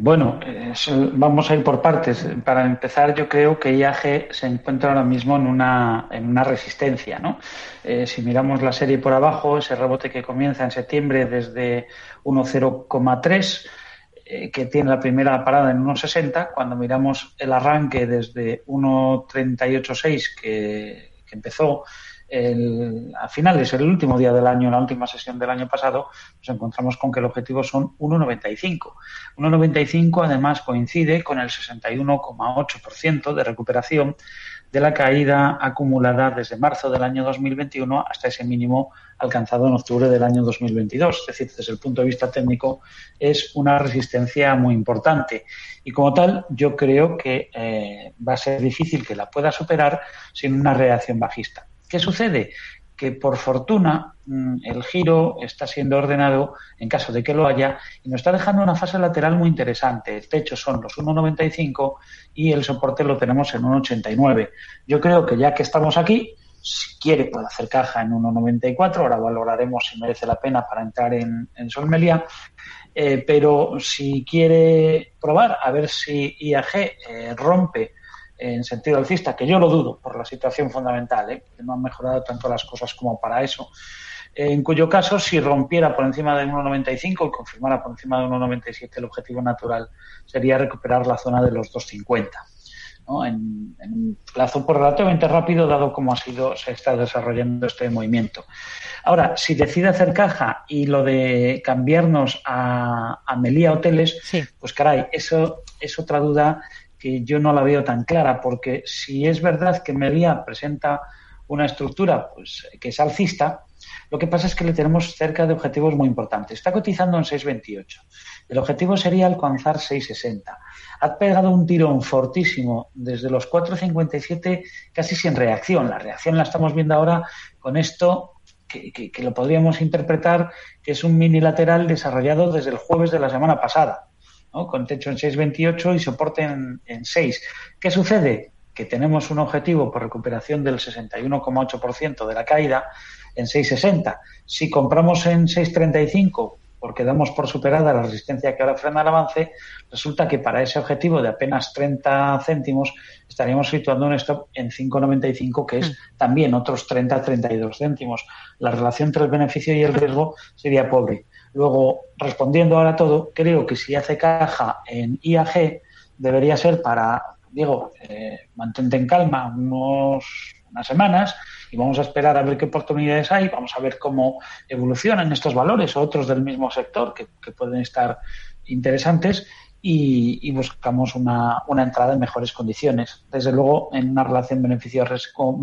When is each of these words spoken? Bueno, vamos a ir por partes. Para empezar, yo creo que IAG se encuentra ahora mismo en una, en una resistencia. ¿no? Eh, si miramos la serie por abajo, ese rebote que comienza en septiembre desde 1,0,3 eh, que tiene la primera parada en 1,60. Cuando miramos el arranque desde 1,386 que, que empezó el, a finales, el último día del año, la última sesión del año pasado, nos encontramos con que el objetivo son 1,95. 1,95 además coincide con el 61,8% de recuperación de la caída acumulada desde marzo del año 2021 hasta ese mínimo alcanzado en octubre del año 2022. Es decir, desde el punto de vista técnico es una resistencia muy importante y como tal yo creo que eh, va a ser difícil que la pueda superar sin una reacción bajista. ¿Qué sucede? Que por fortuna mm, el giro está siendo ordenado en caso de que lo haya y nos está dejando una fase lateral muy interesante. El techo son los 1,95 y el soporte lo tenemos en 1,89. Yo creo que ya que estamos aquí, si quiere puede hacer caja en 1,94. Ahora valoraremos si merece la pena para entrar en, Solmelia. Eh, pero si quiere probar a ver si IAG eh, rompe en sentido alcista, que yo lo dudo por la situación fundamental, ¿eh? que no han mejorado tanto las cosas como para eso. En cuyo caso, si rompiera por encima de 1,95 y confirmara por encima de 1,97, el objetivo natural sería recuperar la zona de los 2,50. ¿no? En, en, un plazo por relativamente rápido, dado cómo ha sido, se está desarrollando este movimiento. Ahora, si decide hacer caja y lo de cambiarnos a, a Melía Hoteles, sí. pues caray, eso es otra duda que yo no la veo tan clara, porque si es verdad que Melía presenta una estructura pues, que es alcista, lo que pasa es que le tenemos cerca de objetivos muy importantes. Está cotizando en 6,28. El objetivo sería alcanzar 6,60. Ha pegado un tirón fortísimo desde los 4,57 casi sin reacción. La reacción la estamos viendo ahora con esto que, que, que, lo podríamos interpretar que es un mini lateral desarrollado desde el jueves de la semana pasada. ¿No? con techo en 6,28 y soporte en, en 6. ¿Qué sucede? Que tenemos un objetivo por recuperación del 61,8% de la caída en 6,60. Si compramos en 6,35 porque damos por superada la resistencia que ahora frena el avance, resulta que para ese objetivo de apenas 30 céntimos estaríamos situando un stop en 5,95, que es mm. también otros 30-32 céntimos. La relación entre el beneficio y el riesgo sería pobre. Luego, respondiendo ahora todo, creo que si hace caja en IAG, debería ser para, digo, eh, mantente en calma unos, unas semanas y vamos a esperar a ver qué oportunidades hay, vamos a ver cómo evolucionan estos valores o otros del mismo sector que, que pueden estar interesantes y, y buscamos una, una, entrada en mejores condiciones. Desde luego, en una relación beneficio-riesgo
Bueno, 0.00 0.38
vamos 1.14 1.50
a 1.50 1.56
ir 1.56 1.64
por 1.64 1.82
partes. 1.82 2.24
Para 2.44 2.64
empezar, 2.64 3.16
yo 3.16 3.28
creo 3.28 3.58
que 3.58 3.76
IAG 3.76 4.32
se 4.32 4.46
encuentra 4.46 4.90
ahora 4.90 5.02
mismo 5.02 5.34
en 5.34 5.48
una, 5.48 6.06
en 6.12 6.28
una 6.28 6.44
resistencia. 6.44 7.18
¿no? 7.18 7.40
Eh, 7.82 8.06
si 8.06 8.22
miramos 8.22 8.62
la 8.62 8.70
serie 8.70 8.98
por 8.98 9.12
abajo, 9.12 9.58
ese 9.58 9.74
rebote 9.74 10.08
que 10.08 10.22
comienza 10.22 10.62
en 10.62 10.70
septiembre 10.70 11.26
desde 11.26 11.88
1,0,3 12.22 13.66
eh, 14.24 14.50
que 14.52 14.66
tiene 14.66 14.90
la 14.90 15.00
primera 15.00 15.44
parada 15.44 15.72
en 15.72 15.84
1,60. 15.84 16.52
Cuando 16.54 16.76
miramos 16.76 17.34
el 17.36 17.52
arranque 17.52 18.06
desde 18.06 18.62
1,386 18.66 20.36
que, 20.40 21.10
que 21.26 21.34
empezó 21.34 21.82
el, 22.28 23.12
a 23.18 23.28
finales, 23.28 23.72
el 23.72 23.82
último 23.82 24.18
día 24.18 24.32
del 24.32 24.46
año, 24.46 24.70
la 24.70 24.78
última 24.78 25.06
sesión 25.06 25.38
del 25.38 25.50
año 25.50 25.68
pasado, 25.68 26.08
nos 26.38 26.48
encontramos 26.48 26.96
con 26.96 27.10
que 27.10 27.20
el 27.20 27.26
objetivo 27.26 27.64
son 27.64 27.96
1,95. 27.98 28.94
1,95 29.36 30.24
además 30.24 30.60
coincide 30.62 31.24
con 31.24 31.38
el 31.38 31.48
61,8% 31.48 33.34
de 33.34 33.44
recuperación 33.44 34.16
de 34.70 34.80
la 34.80 34.92
caída 34.92 35.58
acumulada 35.60 36.30
desde 36.30 36.56
marzo 36.56 36.90
del 36.90 37.02
año 37.02 37.24
2021 37.24 38.04
hasta 38.06 38.28
ese 38.28 38.44
mínimo 38.44 38.92
alcanzado 39.18 39.66
en 39.66 39.74
octubre 39.74 40.08
del 40.08 40.22
año 40.22 40.42
2022. 40.42 41.20
Es 41.20 41.26
decir, 41.26 41.50
desde 41.56 41.72
el 41.72 41.78
punto 41.78 42.02
de 42.02 42.08
vista 42.08 42.30
técnico 42.30 42.80
es 43.18 43.52
una 43.56 43.78
resistencia 43.78 44.54
muy 44.54 44.74
importante 44.74 45.46
y 45.84 45.90
como 45.90 46.12
tal 46.12 46.44
yo 46.50 46.76
creo 46.76 47.16
que 47.16 47.50
eh, 47.54 48.12
va 48.26 48.34
a 48.34 48.36
ser 48.36 48.60
difícil 48.60 49.06
que 49.06 49.16
la 49.16 49.30
pueda 49.30 49.50
superar 49.50 50.02
sin 50.34 50.60
una 50.60 50.74
reacción 50.74 51.18
bajista. 51.18 51.66
¿Qué 51.88 51.98
sucede? 51.98 52.50
Que 52.96 53.12
por 53.12 53.36
fortuna 53.36 54.14
mm, 54.26 54.58
el 54.64 54.82
giro 54.84 55.36
está 55.40 55.66
siendo 55.66 55.96
ordenado 55.96 56.54
en 56.78 56.88
caso 56.88 57.12
de 57.12 57.22
que 57.22 57.34
lo 57.34 57.46
haya 57.46 57.78
y 58.02 58.08
nos 58.08 58.20
está 58.20 58.32
dejando 58.32 58.62
una 58.62 58.74
fase 58.74 58.98
lateral 58.98 59.36
muy 59.36 59.48
interesante. 59.48 60.16
El 60.16 60.28
techo 60.28 60.56
son 60.56 60.80
los 60.82 60.96
1,95 60.96 61.94
y 62.34 62.52
el 62.52 62.64
soporte 62.64 63.04
lo 63.04 63.16
tenemos 63.16 63.54
en 63.54 63.62
1,89. 63.62 64.50
Yo 64.86 65.00
creo 65.00 65.24
que 65.24 65.36
ya 65.36 65.54
que 65.54 65.62
estamos 65.62 65.96
aquí, 65.96 66.34
si 66.60 66.98
quiere 66.98 67.26
puede 67.26 67.46
hacer 67.46 67.68
caja 67.68 68.02
en 68.02 68.10
1,94. 68.10 68.96
Ahora 68.98 69.16
valoraremos 69.16 69.86
si 69.86 69.98
merece 70.00 70.26
la 70.26 70.38
pena 70.40 70.66
para 70.68 70.82
entrar 70.82 71.14
en, 71.14 71.48
Solmelia. 71.68 72.24
Eh, 72.94 73.22
pero 73.24 73.76
si 73.78 74.24
quiere 74.28 75.14
probar 75.20 75.58
a 75.62 75.70
ver 75.70 75.88
si 75.88 76.36
IAG 76.40 76.74
eh, 76.74 77.34
rompe 77.36 77.92
en 78.38 78.64
sentido 78.64 78.98
alcista, 78.98 79.34
que 79.34 79.46
yo 79.46 79.58
lo 79.58 79.68
dudo 79.68 79.98
por 79.98 80.16
la 80.16 80.24
situación 80.24 80.70
fundamental, 80.70 81.30
¿eh? 81.30 81.44
que 81.56 81.62
no 81.62 81.74
han 81.74 81.82
mejorado 81.82 82.22
tanto 82.22 82.48
las 82.48 82.64
cosas 82.64 82.94
como 82.94 83.20
para 83.20 83.42
eso. 83.42 83.70
En 84.34 84.62
cuyo 84.62 84.88
caso, 84.88 85.18
si 85.18 85.40
rompiera 85.40 85.96
por 85.96 86.04
encima 86.04 86.38
de 86.38 86.46
1,95 86.46 87.26
y 87.26 87.30
confirmara 87.30 87.82
por 87.82 87.92
encima 87.92 88.20
de 88.20 88.26
1,97, 88.26 88.98
el 88.98 89.04
objetivo 89.04 89.42
natural 89.42 89.88
sería 90.24 90.58
recuperar 90.58 91.06
la 91.06 91.18
zona 91.18 91.42
de 91.42 91.50
los 91.50 91.72
2,50. 91.72 92.28
¿no? 93.08 93.26
En, 93.26 93.74
en, 93.80 93.92
un 93.92 94.18
plazo 94.32 94.64
por 94.64 94.76
relativamente 94.76 95.26
rápido, 95.26 95.66
dado 95.66 95.92
cómo 95.92 96.12
ha 96.12 96.16
sido, 96.16 96.54
se 96.56 96.70
está 96.70 96.96
desarrollando 96.96 97.66
este 97.66 97.90
movimiento. 97.90 98.44
Ahora, 99.02 99.36
si 99.36 99.54
decide 99.54 99.88
hacer 99.88 100.12
caja 100.12 100.64
y 100.68 100.86
lo 100.86 101.02
de 101.02 101.60
cambiarnos 101.64 102.40
a, 102.44 103.22
a 103.26 103.36
Melía 103.36 103.72
Hoteles, 103.72 104.20
sí. 104.22 104.44
pues 104.60 104.72
caray, 104.72 105.06
eso 105.10 105.62
es 105.80 105.98
otra 105.98 106.20
duda 106.20 106.62
que 106.98 107.24
yo 107.24 107.38
no 107.38 107.52
la 107.52 107.62
veo 107.62 107.84
tan 107.84 108.04
clara, 108.04 108.40
porque 108.40 108.82
si 108.84 109.26
es 109.26 109.40
verdad 109.40 109.82
que 109.82 109.92
Melía 109.92 110.44
presenta 110.44 111.00
una 111.46 111.66
estructura 111.66 112.30
pues, 112.34 112.68
que 112.80 112.88
es 112.90 113.00
alcista, 113.00 113.64
lo 114.10 114.18
que 114.18 114.26
pasa 114.26 114.46
es 114.46 114.54
que 114.54 114.64
le 114.64 114.72
tenemos 114.72 115.14
cerca 115.14 115.46
de 115.46 115.52
objetivos 115.52 115.94
muy 115.94 116.08
importantes. 116.08 116.58
Está 116.58 116.72
cotizando 116.72 117.18
en 117.18 117.24
6,28. 117.24 118.00
El 118.48 118.58
objetivo 118.58 118.96
sería 118.96 119.26
alcanzar 119.26 119.76
6,60. 119.76 120.42
Ha 121.00 121.18
pegado 121.18 121.50
un 121.50 121.66
tirón 121.66 122.02
fortísimo 122.02 122.90
desde 122.94 123.30
los 123.30 123.50
4,57 123.50 124.64
casi 124.92 125.14
sin 125.14 125.36
reacción. 125.36 125.88
La 125.88 125.98
reacción 125.98 126.36
la 126.36 126.42
estamos 126.42 126.74
viendo 126.74 126.94
ahora 126.94 127.22
con 127.58 127.76
esto 127.76 128.32
que, 128.66 128.92
que, 128.92 129.10
que, 129.10 129.22
lo 129.22 129.32
podríamos 129.32 129.80
interpretar 129.80 130.50
que 130.82 130.92
es 130.92 131.04
un 131.04 131.16
mini 131.16 131.40
lateral 131.40 131.86
desarrollado 131.86 132.52
desde 132.52 132.70
el 132.70 132.76
jueves 132.76 133.10
de 133.10 133.18
la 133.18 133.30
semana 133.30 133.60
pasada. 133.60 134.07
¿No? 134.52 134.66
con 134.66 134.86
techo 134.86 135.10
en 135.10 135.16
6,28 135.16 135.96
y 135.96 135.98
soporte 135.98 136.42
en, 136.42 136.80
en 136.86 137.04
6. 137.04 137.42
¿Qué 137.80 137.90
sucede? 137.90 138.52
Que 138.74 138.84
tenemos 138.84 139.30
un 139.30 139.38
objetivo 139.40 139.90
por 139.90 140.02
recuperación 140.02 140.62
del 140.62 140.76
61,8% 140.76 142.26
de 142.26 142.34
la 142.34 142.44
caída 142.44 142.86
en 143.34 143.46
6,60. 143.46 144.18
Si 144.44 144.70
compramos 144.70 145.26
en 145.26 145.46
6,35 145.46 146.58
porque 146.80 147.04
damos 147.04 147.30
por 147.32 147.48
superada 147.48 147.92
la 147.92 148.02
resistencia 148.02 148.56
que 148.56 148.62
ahora 148.62 148.76
frena 148.76 149.02
el 149.02 149.08
avance, 149.08 149.52
resulta 149.90 150.28
que 150.28 150.38
para 150.38 150.62
ese 150.62 150.78
objetivo 150.78 151.20
de 151.20 151.28
apenas 151.28 151.72
30 151.72 152.40
céntimos 152.44 152.94
estaríamos 153.28 153.68
situando 153.68 154.06
un 154.06 154.14
stop 154.14 154.48
en 154.54 154.70
5,95, 154.70 155.66
que 155.66 155.78
es 155.78 155.90
mm. 155.90 156.16
también 156.16 156.54
otros 156.54 156.88
30-32 156.88 157.76
céntimos. 157.76 158.26
La 158.58 158.70
relación 158.70 159.08
entre 159.08 159.24
el 159.24 159.30
beneficio 159.30 159.74
y 159.74 159.82
el 159.82 159.94
riesgo 159.94 160.36
sería 160.54 160.88
pobre. 160.88 161.26
Luego, 161.58 162.02
respondiendo 162.16 162.78
ahora 162.78 162.94
todo, 162.94 163.32
creo 163.34 163.66
que 163.66 163.74
si 163.74 163.96
hace 163.96 164.16
caja 164.16 164.80
en 164.86 165.18
IAG, 165.20 165.82
debería 166.16 166.56
ser 166.56 166.80
para, 166.80 167.20
digo, 167.50 167.90
eh, 168.00 168.48
mantente 168.54 168.96
en 168.96 169.08
calma 169.08 169.52
unos, 169.52 170.24
unas 170.70 170.86
semanas 170.86 171.34
y 171.72 171.76
vamos 171.76 171.98
a 171.98 172.02
esperar 172.02 172.36
a 172.36 172.42
ver 172.42 172.56
qué 172.56 172.66
oportunidades 172.66 173.32
hay, 173.32 173.48
vamos 173.48 173.72
a 173.76 173.80
ver 173.80 173.98
cómo 173.98 174.38
evolucionan 174.68 175.32
estos 175.32 175.52
valores 175.52 175.96
o 175.96 176.00
otros 176.00 176.28
del 176.28 176.42
mismo 176.42 176.70
sector 176.70 177.12
que, 177.12 177.26
que 177.42 177.50
pueden 177.50 177.80
estar 177.80 178.20
interesantes 178.66 179.48
y, 179.82 180.38
y 180.40 180.52
buscamos 180.52 181.16
una, 181.16 181.64
una, 181.66 181.82
entrada 181.82 182.12
en 182.12 182.20
mejores 182.20 182.52
condiciones. 182.52 183.24
Desde 183.32 183.50
luego, 183.50 183.90
en 183.92 184.10
una 184.10 184.22
relación 184.22 184.62
beneficio-riesgo 184.62 185.56